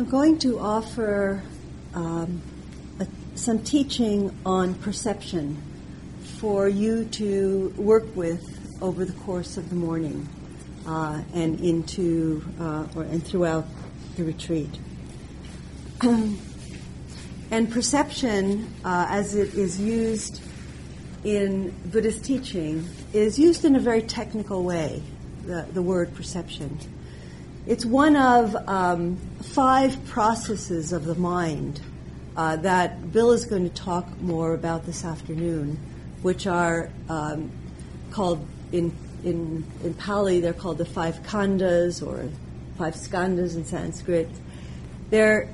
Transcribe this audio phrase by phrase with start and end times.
[0.00, 1.42] I'm going to offer
[1.92, 2.40] um,
[3.00, 5.62] a, some teaching on perception
[6.38, 10.26] for you to work with over the course of the morning
[10.86, 13.66] uh, and into uh, or and throughout
[14.16, 14.70] the retreat.
[16.00, 20.40] and perception, uh, as it is used
[21.24, 25.02] in Buddhist teaching, is used in a very technical way.
[25.44, 26.78] The, the word perception.
[27.66, 31.80] It's one of um, five processes of the mind
[32.34, 35.78] uh, that Bill is going to talk more about this afternoon,
[36.22, 37.50] which are um,
[38.10, 42.30] called in, in, in Pali, they're called the five khandhas or
[42.78, 44.30] five skandhas in Sanskrit.
[45.10, 45.48] They're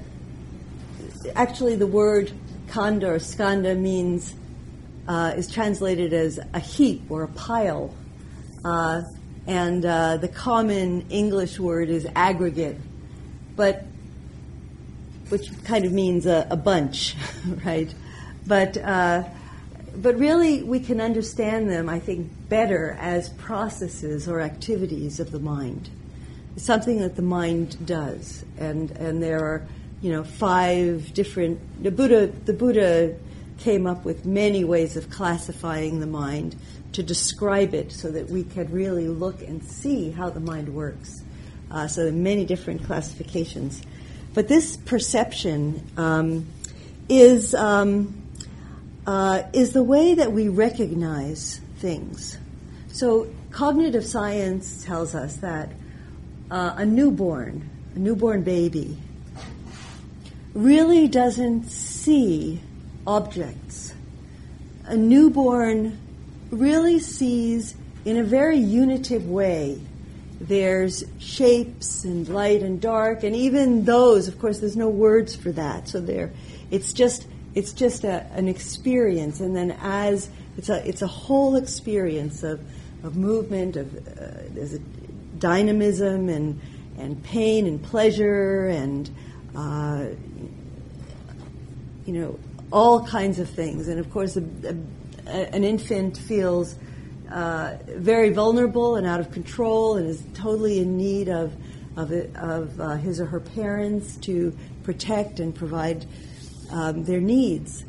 [1.35, 2.31] actually the word
[2.69, 4.33] khandha or skandha means
[5.09, 7.93] uh, is translated as a heap or a pile.
[8.65, 9.03] Uh,
[9.47, 12.77] and uh, the common English word is aggregate,
[13.55, 13.85] but
[15.29, 17.15] which kind of means a, a bunch,
[17.65, 17.93] right?
[18.47, 19.25] But uh,
[19.97, 25.41] but really, we can understand them, I think, better as processes or activities of the
[25.41, 25.89] mind.
[26.57, 29.67] Something that the mind does, and and there are
[30.01, 31.61] you know five different.
[31.83, 33.17] The Buddha the Buddha
[33.59, 36.57] came up with many ways of classifying the mind
[36.93, 41.23] to describe it so that we could really look and see how the mind works.
[41.71, 43.83] Uh, so many different classifications.
[44.35, 46.47] But this perception um,
[47.09, 48.23] is, um,
[49.07, 52.39] uh, is the way that we recognize things.
[52.89, 55.71] So cognitive science tells us that
[56.51, 58.97] uh, a newborn, a newborn baby,
[60.55, 62.61] really doesn't see
[63.07, 63.95] objects.
[64.85, 65.99] A newborn
[66.51, 69.81] really sees in a very unitive way.
[70.41, 75.51] There's shapes and light and dark, and even those, of course, there's no words for
[75.53, 75.89] that.
[75.89, 76.33] So there,
[76.71, 81.57] it's just it's just a, an experience, and then as it's a it's a whole
[81.57, 82.61] experience of
[83.03, 84.79] of movement, of uh,
[85.39, 86.61] dynamism and
[86.99, 89.11] and pain and pleasure and
[89.57, 90.07] uh,
[92.05, 92.39] you know
[92.73, 93.89] all kinds of things.
[93.89, 96.77] And of course, a, a, an infant feels
[97.31, 101.53] uh, very vulnerable and out of control and is totally in need of,
[101.97, 106.07] of, it, of uh, his or her parents to protect and provide
[106.71, 107.85] um, their needs.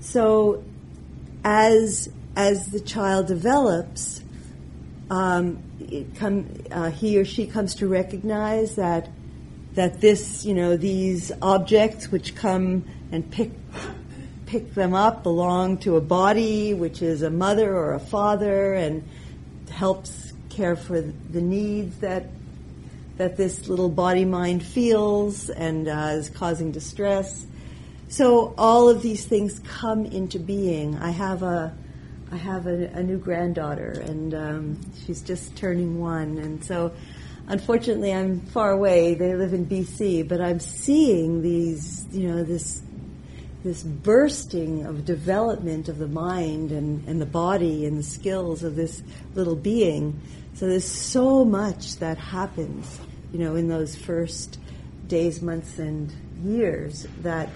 [0.00, 0.62] So,
[1.44, 4.22] as, as the child develops,
[5.10, 5.62] um,
[6.16, 9.08] come, uh, he or she comes to recognize that
[9.74, 13.50] that this, you know, these objects which come and pick
[14.54, 19.02] pick them up belong to a body, which is a mother or a father, and
[19.68, 22.26] helps care for the needs that
[23.16, 27.44] that this little body mind feels and uh, is causing distress.
[28.08, 30.98] So all of these things come into being.
[30.98, 31.76] I have a
[32.30, 36.92] I have a, a new granddaughter, and um, she's just turning one, and so
[37.48, 39.14] unfortunately I'm far away.
[39.14, 42.84] They live in BC, but I'm seeing these, you know, this
[43.64, 48.76] this bursting of development of the mind and, and the body and the skills of
[48.76, 49.02] this
[49.34, 50.20] little being.
[50.52, 53.00] So there's so much that happens,
[53.32, 54.60] you know, in those first
[55.08, 56.12] days, months, and
[56.44, 57.48] years that,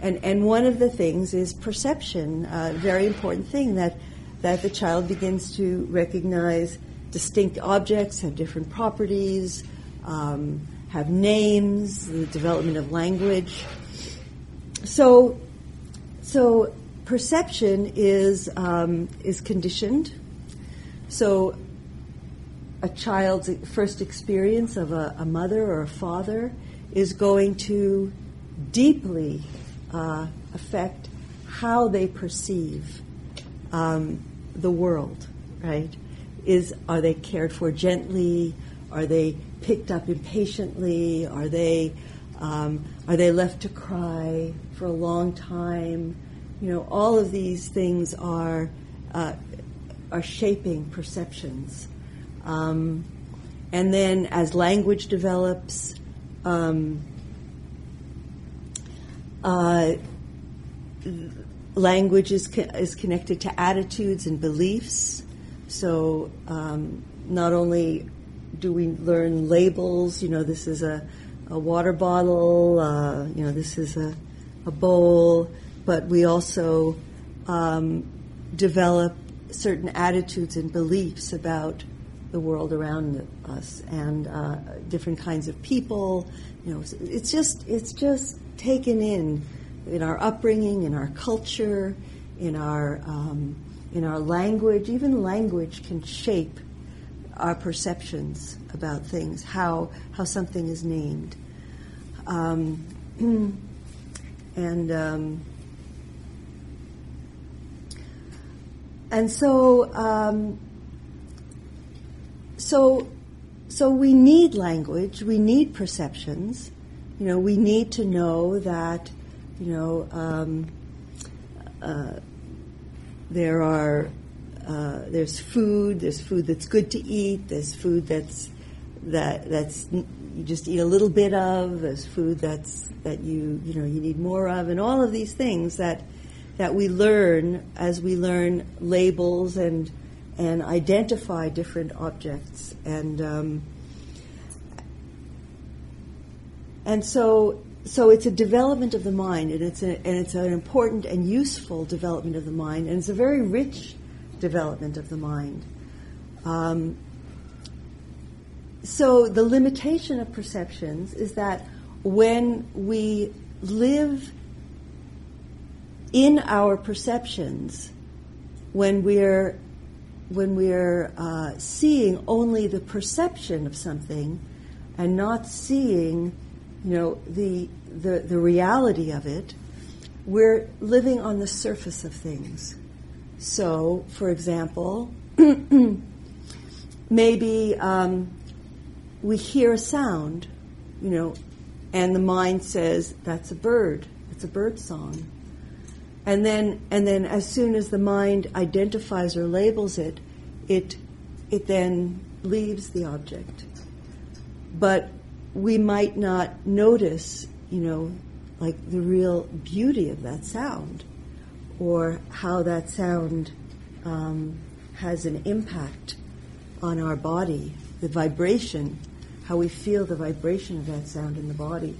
[0.00, 3.96] and, and one of the things is perception, a very important thing that,
[4.42, 6.78] that the child begins to recognize
[7.10, 9.64] distinct objects have different properties,
[10.04, 13.64] um, have names, the development of language.
[14.84, 15.38] So
[16.28, 16.74] so
[17.06, 20.12] perception is um, is conditioned.
[21.08, 21.56] So
[22.82, 26.52] a child's first experience of a, a mother or a father
[26.92, 28.12] is going to
[28.72, 29.40] deeply
[29.94, 31.08] uh, affect
[31.46, 33.00] how they perceive
[33.72, 34.22] um,
[34.54, 35.26] the world.
[35.62, 35.96] Right?
[36.44, 38.52] Is are they cared for gently?
[38.92, 41.26] Are they picked up impatiently?
[41.26, 41.94] Are they
[42.38, 46.16] um, are they left to cry for a long time?
[46.60, 48.70] You know, all of these things are
[49.14, 49.34] uh,
[50.10, 51.88] are shaping perceptions.
[52.44, 53.04] Um,
[53.72, 55.94] and then, as language develops,
[56.44, 57.00] um,
[59.44, 59.92] uh,
[61.74, 65.22] language is, co- is connected to attitudes and beliefs.
[65.68, 68.08] So, um, not only
[68.58, 71.06] do we learn labels, you know, this is a
[71.50, 74.14] a water bottle, uh, you know, this is a,
[74.66, 75.50] a bowl,
[75.84, 76.96] but we also
[77.46, 78.04] um,
[78.54, 79.16] develop
[79.50, 81.82] certain attitudes and beliefs about
[82.32, 84.56] the world around us and uh,
[84.88, 86.28] different kinds of people.
[86.64, 89.42] You know, it's just it's just taken in
[89.86, 91.96] in our upbringing, in our culture,
[92.38, 93.56] in our um,
[93.94, 94.90] in our language.
[94.90, 96.60] Even language can shape
[97.38, 101.36] our perceptions about things, how how something is named,
[102.26, 102.84] um,
[104.56, 105.44] and um,
[109.10, 110.58] and so um,
[112.56, 113.08] so
[113.68, 116.70] so we need language, we need perceptions.
[117.20, 119.10] You know, we need to know that
[119.60, 120.66] you know um,
[121.82, 122.20] uh,
[123.30, 124.10] there are
[124.68, 126.00] uh, there's food.
[126.00, 127.48] There's food that's good to eat.
[127.48, 128.50] There's food that's
[129.04, 131.80] that that's you just eat a little bit of.
[131.80, 135.32] There's food that's that you you know you need more of, and all of these
[135.32, 136.02] things that
[136.58, 139.90] that we learn as we learn labels and
[140.36, 143.62] and identify different objects and um,
[146.84, 150.52] and so so it's a development of the mind and it's a, and it's an
[150.52, 153.94] important and useful development of the mind and it's a very rich
[154.40, 155.64] development of the mind.
[156.44, 156.96] Um,
[158.82, 161.66] so the limitation of perceptions is that
[162.02, 164.30] when we live
[166.12, 167.90] in our perceptions,
[168.72, 169.58] when we're
[170.30, 174.38] when we're uh, seeing only the perception of something
[174.98, 176.36] and not seeing,
[176.84, 179.54] you know, the, the the reality of it,
[180.26, 182.76] we're living on the surface of things.
[183.38, 185.14] So, for example,
[187.10, 188.30] maybe um,
[189.22, 190.48] we hear a sound,
[191.00, 191.34] you know,
[191.92, 194.06] and the mind says that's a bird.
[194.32, 195.30] It's a bird song.
[196.26, 200.20] And then, and then, as soon as the mind identifies or labels it,
[200.66, 200.96] it,
[201.50, 203.64] it then leaves the object.
[204.74, 205.08] But
[205.54, 208.12] we might not notice, you know,
[208.58, 211.04] like the real beauty of that sound
[211.80, 213.52] or how that sound
[214.04, 214.58] um,
[214.96, 216.16] has an impact
[216.82, 218.98] on our body, the vibration,
[219.44, 221.96] how we feel the vibration of that sound in the body.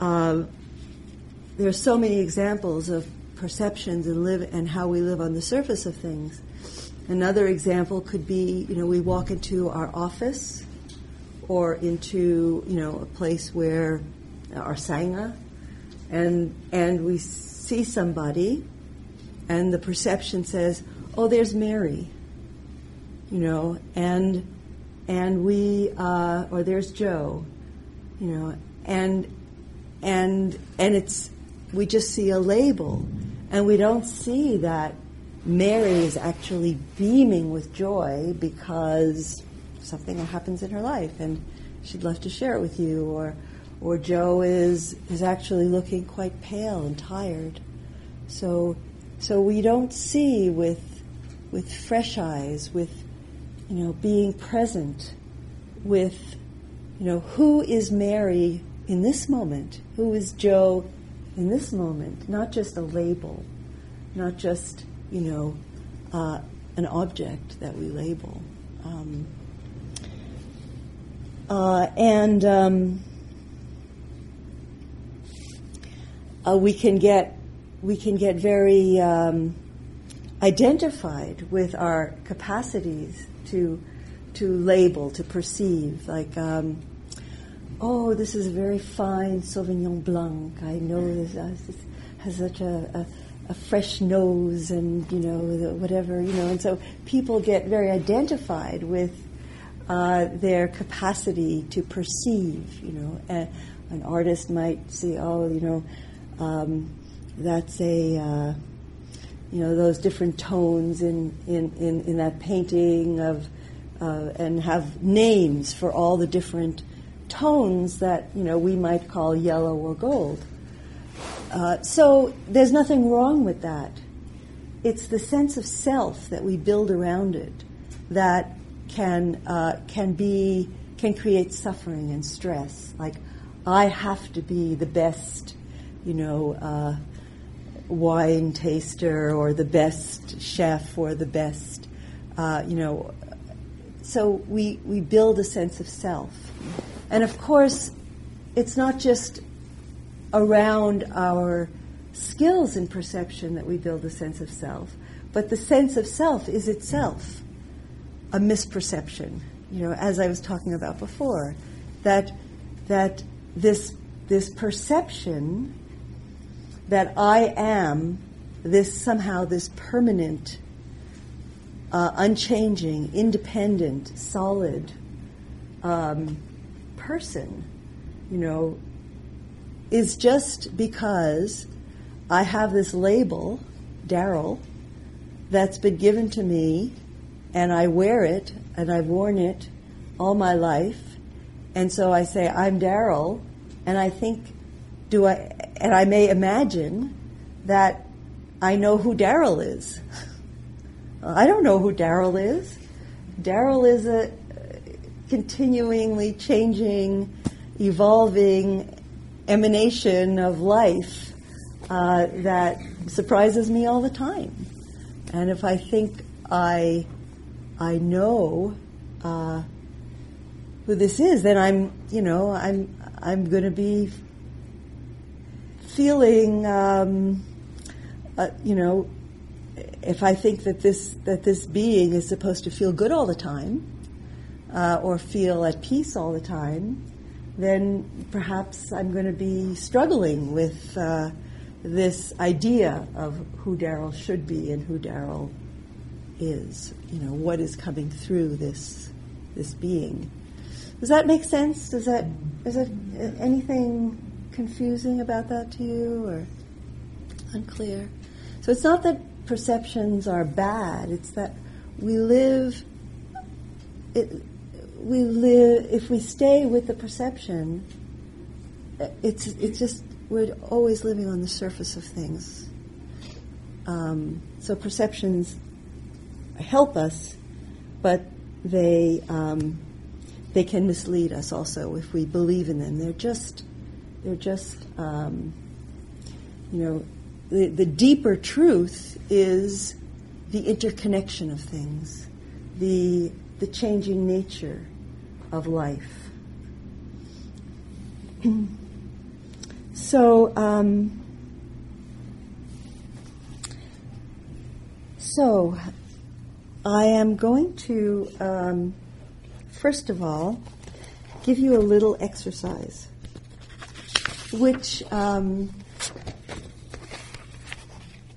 [0.00, 0.44] Uh,
[1.56, 3.06] there are so many examples of
[3.36, 6.40] perceptions and live and how we live on the surface of things.
[7.08, 10.64] Another example could be, you know, we walk into our office
[11.48, 14.00] or into, you know, a place where
[14.54, 15.34] our sangha,
[16.10, 17.18] and and we
[17.68, 18.64] see somebody
[19.48, 20.82] and the perception says,
[21.16, 22.08] "Oh, there's Mary,"
[23.30, 24.46] you know, and
[25.06, 27.44] and we uh, or there's Joe,
[28.20, 28.54] you know,
[28.84, 29.26] and
[30.02, 31.30] and and it's
[31.72, 33.06] we just see a label,
[33.50, 34.94] and we don't see that
[35.44, 39.42] Mary is actually beaming with joy because
[39.80, 41.42] something happens in her life, and
[41.84, 43.34] she'd love to share it with you, or
[43.80, 47.60] or Joe is is actually looking quite pale and tired.
[48.26, 48.76] So
[49.18, 51.02] so we don't see with
[51.50, 53.04] with fresh eyes, with
[53.68, 55.14] you know, being present
[55.84, 56.36] with
[56.98, 59.80] you know, who is Mary in this moment?
[59.96, 60.84] Who is Joe
[61.36, 62.28] in this moment?
[62.28, 63.44] Not just a label,
[64.16, 65.56] not just, you know,
[66.12, 66.40] uh,
[66.76, 68.42] an object that we label.
[68.84, 69.28] Um,
[71.48, 73.04] uh, and um,
[76.46, 77.38] uh, we can get
[77.82, 79.54] we can get very um,
[80.42, 83.82] identified with our capacities to
[84.34, 86.06] to label, to perceive.
[86.06, 86.80] Like, um,
[87.80, 90.62] oh, this is a very fine Sauvignon Blanc.
[90.62, 91.54] I know this, uh,
[92.18, 93.06] has such a, a,
[93.50, 95.38] a, fresh nose, and you know
[95.74, 96.48] whatever you know.
[96.48, 99.16] And so people get very identified with
[99.88, 102.80] uh, their capacity to perceive.
[102.82, 103.48] You know,
[103.90, 105.84] an artist might see, oh, you know
[106.38, 106.90] um,
[107.36, 108.54] that's a uh,
[109.52, 113.46] you know those different tones in in, in, in that painting of
[114.00, 116.82] uh, and have names for all the different
[117.28, 120.44] tones that you know we might call yellow or gold.
[121.52, 123.92] Uh, so there's nothing wrong with that.
[124.84, 127.52] It's the sense of self that we build around it
[128.10, 128.52] that
[128.88, 130.68] can uh, can be
[130.98, 132.92] can create suffering and stress.
[132.98, 133.14] Like
[133.66, 135.54] I have to be the best
[136.08, 136.96] you know, uh,
[137.88, 141.86] wine taster or the best chef or the best,
[142.38, 143.14] uh, you know.
[144.02, 146.32] So we, we build a sense of self.
[147.10, 147.90] And of course,
[148.56, 149.40] it's not just
[150.32, 151.68] around our
[152.14, 154.90] skills in perception that we build a sense of self,
[155.34, 157.42] but the sense of self is itself.
[158.32, 159.40] a misperception.
[159.70, 161.54] You know, as I was talking about before,
[162.02, 162.32] that
[162.86, 163.22] that
[163.54, 163.94] this
[164.28, 165.74] this perception
[166.88, 168.18] that I am
[168.62, 170.58] this somehow this permanent,
[171.92, 174.92] uh, unchanging, independent, solid
[175.82, 176.36] um,
[176.96, 177.64] person,
[178.30, 178.78] you know,
[179.90, 181.66] is just because
[182.30, 183.60] I have this label,
[184.06, 184.58] Daryl,
[185.50, 186.92] that's been given to me,
[187.54, 189.68] and I wear it, and I've worn it
[190.20, 191.00] all my life,
[191.74, 193.40] and so I say I'm Daryl,
[193.86, 194.44] and I think,
[195.08, 197.14] do I, and I may imagine
[197.64, 198.06] that
[198.60, 200.00] I know who Daryl is.
[201.22, 202.76] I don't know who Daryl is.
[203.40, 204.32] Daryl is a
[205.28, 207.32] continually changing,
[207.80, 208.94] evolving
[209.46, 211.32] emanation of life
[211.90, 214.54] uh, that surprises me all the time.
[215.32, 217.06] And if I think I
[217.78, 218.74] I know
[219.22, 219.62] uh,
[220.86, 224.10] who this is, then I'm you know I'm I'm going to be
[225.98, 227.42] feeling um,
[228.38, 229.10] uh, you know
[230.00, 233.34] if I think that this that this being is supposed to feel good all the
[233.34, 233.84] time
[234.72, 237.04] uh, or feel at peace all the time,
[237.58, 241.30] then perhaps I'm going to be struggling with uh,
[241.82, 245.50] this idea of who Daryl should be and who Daryl
[246.38, 246.94] is.
[247.10, 249.10] You know, what is coming through this
[249.56, 250.30] this being.
[251.00, 251.90] Does that make sense?
[251.90, 252.24] Does that
[252.64, 252.88] is it
[253.40, 254.27] anything
[254.58, 256.44] confusing about that to you or
[257.52, 258.10] unclear?
[258.60, 261.10] So it's not that perceptions are bad.
[261.10, 261.54] It's that
[262.00, 262.84] we live.
[264.16, 264.42] It,
[264.98, 267.86] we live if we stay with the perception.
[269.22, 272.68] It's it's just we're always living on the surface of things.
[273.86, 275.54] Um, so perceptions
[276.58, 277.36] help us,
[278.02, 278.22] but
[278.64, 279.78] they um,
[280.52, 282.98] they can mislead us also if we believe in them.
[282.98, 283.62] They're just
[284.28, 285.54] they're just um,
[286.70, 287.04] you know
[287.48, 289.96] the, the deeper truth is
[290.50, 292.28] the interconnection of things,
[292.78, 294.84] the the changing nature
[295.50, 296.28] of life.
[299.94, 301.24] so, um,
[305.16, 305.78] so
[306.84, 308.94] I am going to, um,
[309.70, 310.60] first of all,
[311.44, 313.08] give you a little exercise,
[314.52, 315.70] which um,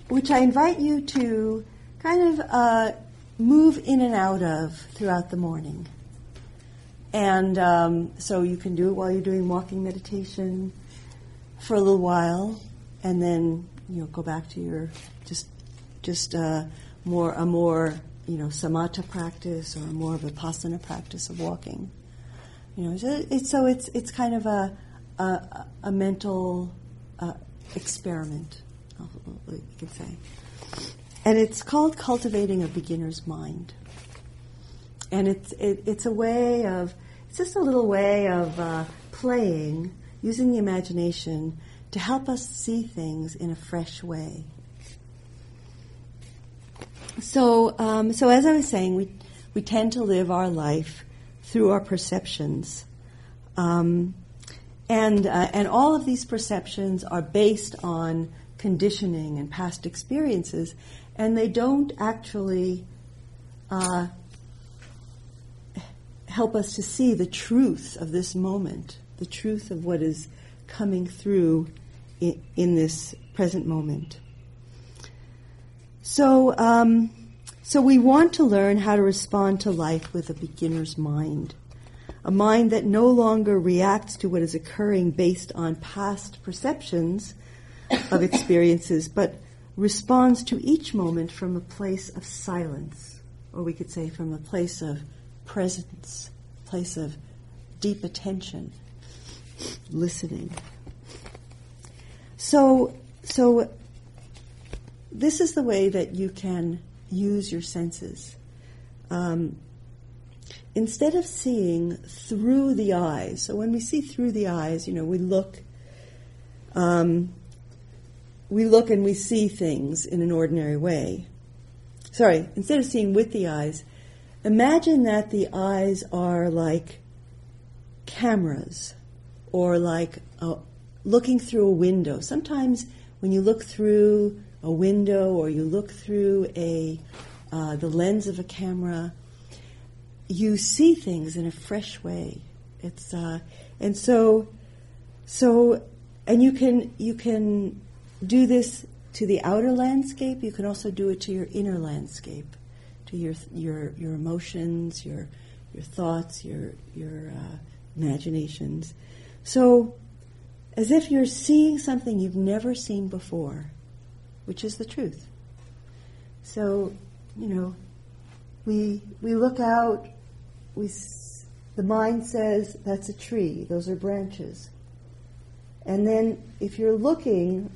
[0.10, 1.66] which I invite you to
[2.00, 2.92] kind of uh,
[3.38, 5.88] move in and out of throughout the morning.
[7.14, 10.74] And um, so you can do it while you're doing walking meditation
[11.60, 12.60] for a little while,
[13.04, 14.90] and then you know go back to your
[15.26, 15.48] just
[16.02, 16.64] just uh,
[17.06, 21.90] more a more you know samatha practice or more of a vipassana practice of walking.
[22.76, 24.76] You know, so it's so it's it's kind of a
[25.20, 26.74] a, a mental
[27.20, 27.34] uh,
[27.76, 28.62] experiment
[29.50, 30.18] you could say.
[31.26, 33.74] And it's called Cultivating a Beginner's Mind.
[35.12, 36.94] And it's, it, it's a way of,
[37.28, 41.60] it's just a little way of uh, playing, using the imagination
[41.92, 44.46] to help us see things in a fresh way.
[47.20, 49.12] So, um, so as I was saying, we,
[49.54, 51.04] we tend to live our life
[51.44, 52.86] through our perceptions.
[53.58, 54.16] Um,
[54.92, 60.76] and, uh, and all of these perceptions are based on conditioning and past experiences,
[61.16, 62.86] and they don't actually
[63.70, 64.08] uh,
[66.26, 70.28] help us to see the truth of this moment, the truth of what is
[70.68, 71.68] coming through
[72.20, 74.20] in, in this present moment.
[76.02, 77.12] So, um,
[77.62, 81.56] so we want to learn how to respond to life with a beginner's mind,
[82.24, 87.34] a mind that no longer reacts to what is occurring based on past perceptions
[88.12, 89.36] of experiences, but
[89.76, 93.22] responds to each moment from a place of silence,
[93.54, 95.00] or we could say from a place of
[95.46, 96.30] presence,
[96.66, 97.16] place of
[97.80, 98.72] deep attention,
[99.90, 100.52] listening.
[102.38, 103.70] So, so
[105.12, 108.36] this is the way that you can use your senses.
[109.10, 109.58] Um,
[110.76, 115.06] instead of seeing through the eyes, so when we see through the eyes, you know,
[115.06, 115.62] we look
[116.74, 117.34] um,
[118.50, 121.28] we look and we see things in an ordinary way.
[122.12, 123.86] Sorry, instead of seeing with the eyes,
[124.44, 127.00] imagine that the eyes are like
[128.06, 128.94] cameras
[129.54, 130.56] or like a,
[131.06, 132.20] looking through a window.
[132.20, 132.86] Sometimes
[133.22, 137.00] when you look through a window or you look through a
[137.54, 139.14] uh, the lens of a camera,
[140.32, 142.42] you see things in a fresh way.
[142.82, 143.40] It's uh,
[143.80, 144.48] and so
[145.26, 145.84] so
[146.26, 147.82] and you can you can
[148.26, 150.44] do this to the outer landscape.
[150.44, 152.56] You can also do it to your inner landscape,
[153.08, 155.28] to your your your emotions, your
[155.74, 157.58] your thoughts, your your uh,
[157.98, 158.94] imaginations.
[159.44, 159.96] So,
[160.78, 163.72] as if you're seeing something you've never seen before,
[164.46, 165.28] which is the truth.
[166.44, 166.94] So,
[167.38, 167.76] you know,
[168.66, 170.08] we we look out.
[170.76, 170.90] We
[171.76, 173.66] the mind says that's a tree.
[173.70, 174.70] Those are branches.
[175.86, 177.72] And then, if you're looking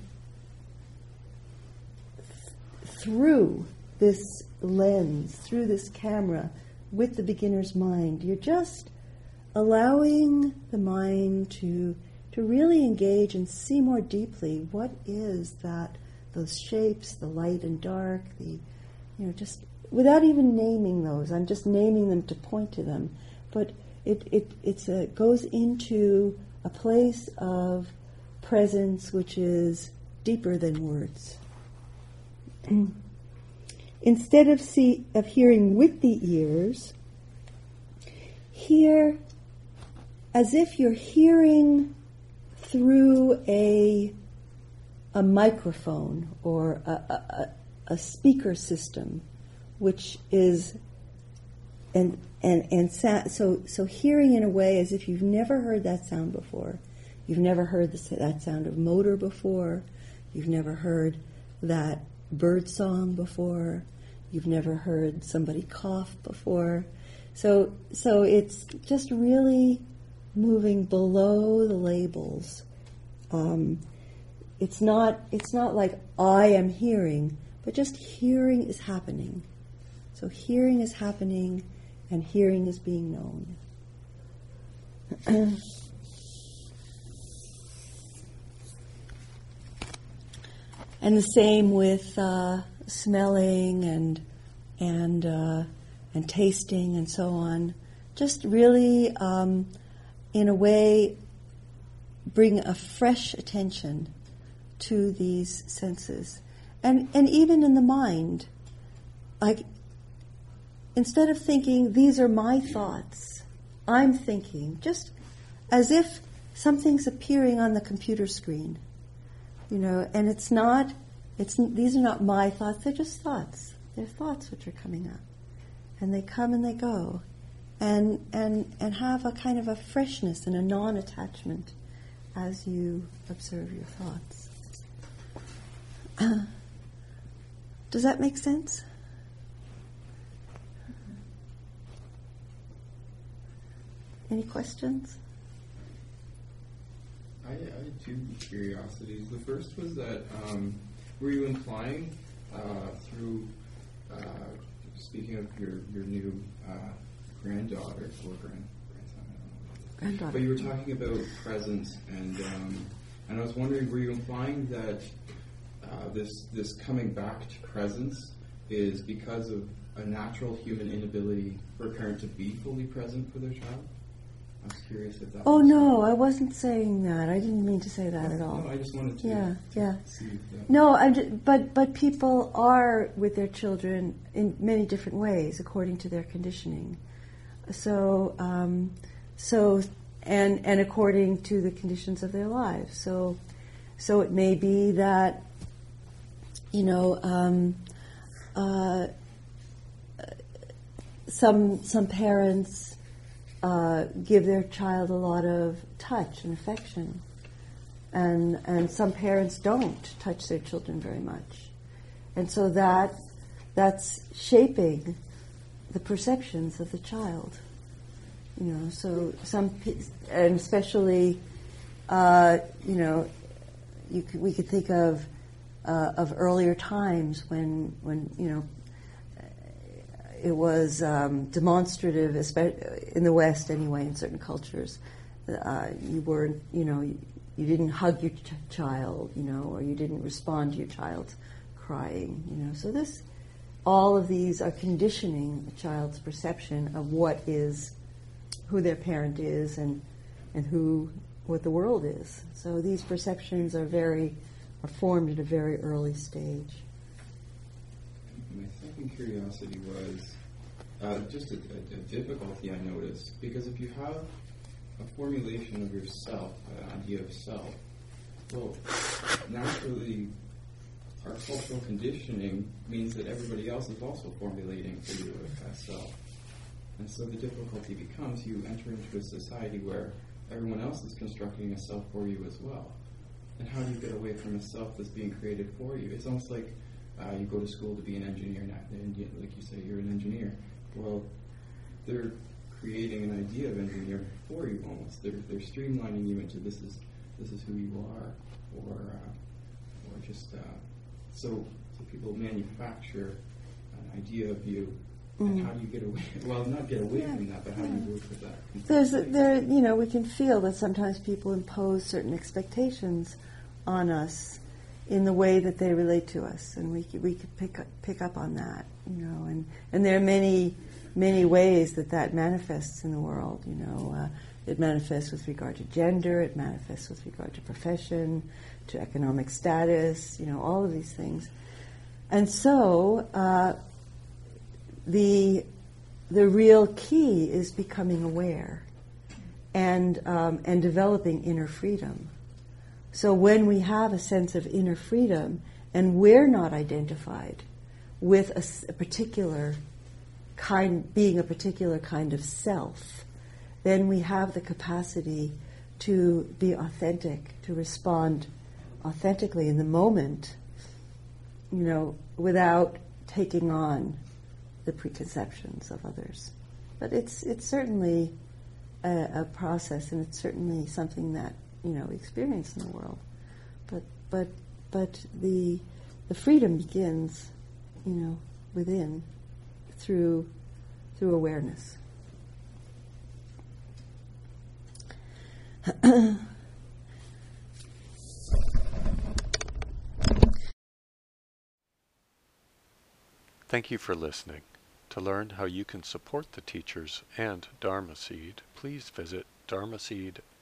[2.83, 3.65] through
[3.99, 4.19] this
[4.61, 6.49] lens, through this camera,
[6.91, 8.89] with the beginner's mind, you're just
[9.55, 11.95] allowing the mind to
[12.33, 15.95] to really engage and see more deeply what is that
[16.33, 18.59] those shapes, the light and dark, the
[19.17, 19.61] you know just
[19.95, 21.31] without even naming those.
[21.31, 23.15] I'm just naming them to point to them,
[23.51, 23.71] but
[24.03, 27.87] it it it's a, goes into a place of
[28.41, 29.91] presence which is
[30.25, 31.37] deeper than words.
[34.01, 36.93] Instead of see of hearing with the ears,
[38.51, 39.17] hear
[40.33, 41.95] as if you're hearing
[42.57, 44.13] through a,
[45.13, 47.49] a microphone or a, a,
[47.87, 49.21] a speaker system,
[49.85, 50.79] which is
[51.93, 55.83] and and and sa- so so hearing in a way as if you've never heard
[55.83, 56.79] that sound before,
[57.27, 59.83] you've never heard that sound of motor before,
[60.33, 61.19] you've never heard
[61.61, 63.83] that bird song before,
[64.31, 66.83] you've never heard somebody cough before,
[67.35, 69.79] so so it's just really
[70.33, 72.63] moving below the labels.
[73.29, 73.81] Um,
[74.59, 79.43] it's not it's not like I am hearing, but just hearing is happening.
[80.25, 81.63] So hearing is happening,
[82.09, 83.57] and hearing is being known.
[90.99, 94.19] and the same with uh, smelling and
[94.79, 95.63] and uh,
[96.15, 97.75] and tasting and so on.
[98.15, 99.67] Just really um,
[100.33, 101.17] in a way,
[102.25, 104.11] bring a fresh attention
[104.79, 106.41] to these senses.
[106.81, 108.47] And, and even in the mind,
[109.39, 109.59] like,
[110.95, 113.43] instead of thinking, these are my thoughts,
[113.87, 115.11] I'm thinking, just
[115.71, 116.19] as if
[116.53, 118.79] something's appearing on the computer screen,
[119.69, 120.93] you know, and it's not,
[121.37, 123.73] it's, these are not my thoughts, they're just thoughts.
[123.95, 125.19] They're thoughts which are coming up.
[125.99, 127.21] And they come and they go
[127.79, 131.71] and, and, and have a kind of a freshness and a non attachment
[132.35, 134.49] as you observe your thoughts.
[137.91, 138.83] Does that make sense?
[144.31, 145.17] Any questions?
[147.47, 149.29] I, I had two curiosities.
[149.29, 150.73] The first was that um,
[151.19, 152.15] were you implying
[152.53, 152.59] uh,
[153.09, 153.47] through
[154.11, 154.17] uh,
[154.95, 156.73] speaking of your your new uh,
[157.43, 159.25] granddaughter or grand, grandson.
[159.97, 160.31] Granddaughter.
[160.31, 162.85] But you were talking about presence, and um,
[163.29, 165.01] and I was wondering, were you implying that
[165.83, 168.31] uh, this this coming back to presence
[168.69, 173.39] is because of a natural human inability for a parent to be fully present for
[173.39, 173.87] their child?
[174.65, 175.43] I was curious if that.
[175.45, 177.29] Oh no, I wasn't saying that.
[177.29, 178.63] I didn't mean to say that at all.
[178.63, 179.27] No, I just wanted to.
[179.27, 179.95] Yeah, yeah.
[180.67, 185.97] No, I'm just, but but people are with their children in many different ways according
[185.97, 186.97] to their conditioning.
[187.71, 188.91] So um,
[189.37, 189.81] so
[190.23, 192.99] and and according to the conditions of their lives.
[192.99, 193.37] So
[193.97, 195.43] so it may be that
[196.71, 197.75] you know um,
[198.55, 199.07] uh,
[201.27, 202.94] some some parents
[203.65, 207.19] uh, give their child a lot of touch and affection,
[208.13, 211.71] and and some parents don't touch their children very much,
[212.35, 213.15] and so that
[213.73, 215.15] that's shaping
[215.89, 217.57] the perceptions of the child.
[218.61, 219.71] You know, so some
[220.29, 221.39] and especially,
[222.07, 223.27] uh, you know,
[224.11, 225.25] you could, we could think of
[225.85, 228.63] uh, of earlier times when when you know
[230.45, 234.99] it was um, demonstrative, especially in the West anyway, in certain cultures.
[235.49, 237.17] Uh, you weren't, you know, you,
[237.57, 241.35] you didn't hug your ch- child, you know, or you didn't respond to your child's
[241.75, 242.73] crying, you know.
[242.73, 243.23] So this,
[243.87, 247.93] all of these are conditioning a child's perception of what is,
[248.67, 249.99] who their parent is, and
[250.53, 251.09] and who
[251.47, 252.43] what the world is.
[252.53, 254.35] So these perceptions are very
[254.83, 256.83] are formed at a very early stage.
[258.55, 260.34] My second curiosity was
[261.05, 264.17] uh, just a, a, a difficulty I notice because if you have
[264.99, 267.73] a formulation of yourself, an idea of self,
[268.53, 268.75] well,
[269.49, 270.29] naturally,
[271.25, 275.33] our cultural conditioning means that everybody else is also formulating for you
[275.69, 276.13] a self.
[276.99, 280.13] And so the difficulty becomes you enter into a society where
[280.51, 282.91] everyone else is constructing a self for you as well.
[283.59, 286.11] And how do you get away from a self that's being created for you?
[286.11, 286.73] It's almost like
[287.19, 288.63] uh, you go to school to be an engineer,
[289.39, 290.55] like you say, you're an engineer.
[290.95, 291.23] Well,
[292.05, 292.31] they're
[292.79, 295.23] creating an idea of engineer for you almost.
[295.23, 296.99] They're, they're streamlining you into this is
[297.39, 298.33] this is who you are,
[298.77, 300.57] or uh, or just uh,
[301.33, 301.65] so,
[301.97, 303.37] so people manufacture
[303.93, 304.97] an idea of you
[305.39, 305.47] Mm.
[305.47, 306.21] And how do you get away?
[306.45, 307.35] Well, not get away yeah.
[307.35, 307.89] from that, but how yeah.
[307.89, 308.87] do you work with that?
[308.87, 313.35] There's a, there, you know, we can feel that sometimes people impose certain expectations
[313.85, 314.59] on us
[315.07, 318.21] in the way that they relate to us, and we we could pick up, pick
[318.21, 320.73] up on that, you know, and and there are many
[321.15, 324.15] many ways that that manifests in the world, you know.
[324.17, 324.27] Uh,
[324.67, 326.41] it manifests with regard to gender.
[326.41, 328.41] It manifests with regard to profession,
[328.87, 330.39] to economic status.
[330.39, 331.47] You know, all of these things.
[332.31, 333.73] And so, uh,
[335.05, 335.63] the
[336.31, 338.81] the real key is becoming aware
[339.75, 342.29] and um, and developing inner freedom.
[343.15, 345.61] So when we have a sense of inner freedom
[345.93, 347.63] and we're not identified
[348.19, 349.75] with a, a particular
[350.57, 353.23] kind, being a particular kind of self,
[353.83, 355.53] then we have the capacity
[355.99, 358.47] to be authentic, to respond
[359.05, 360.57] authentically in the moment,
[361.71, 362.97] you know, without
[363.27, 364.17] taking on
[364.83, 366.51] the preconceptions of others.
[366.99, 368.33] But it's it's certainly
[369.05, 371.53] a, a, process, and it's certainly something that
[371.85, 373.19] you know experience in the world.
[373.87, 374.47] But but
[374.91, 375.79] but the
[376.27, 377.51] the freedom begins,
[378.05, 378.39] you know,
[378.73, 379.21] within
[379.97, 380.49] through
[381.17, 381.97] through awareness.
[393.67, 394.61] Thank you for listening.
[395.09, 400.54] To learn how you can support the teachers and Dharma Seed, please visit dharma dharmaseed.org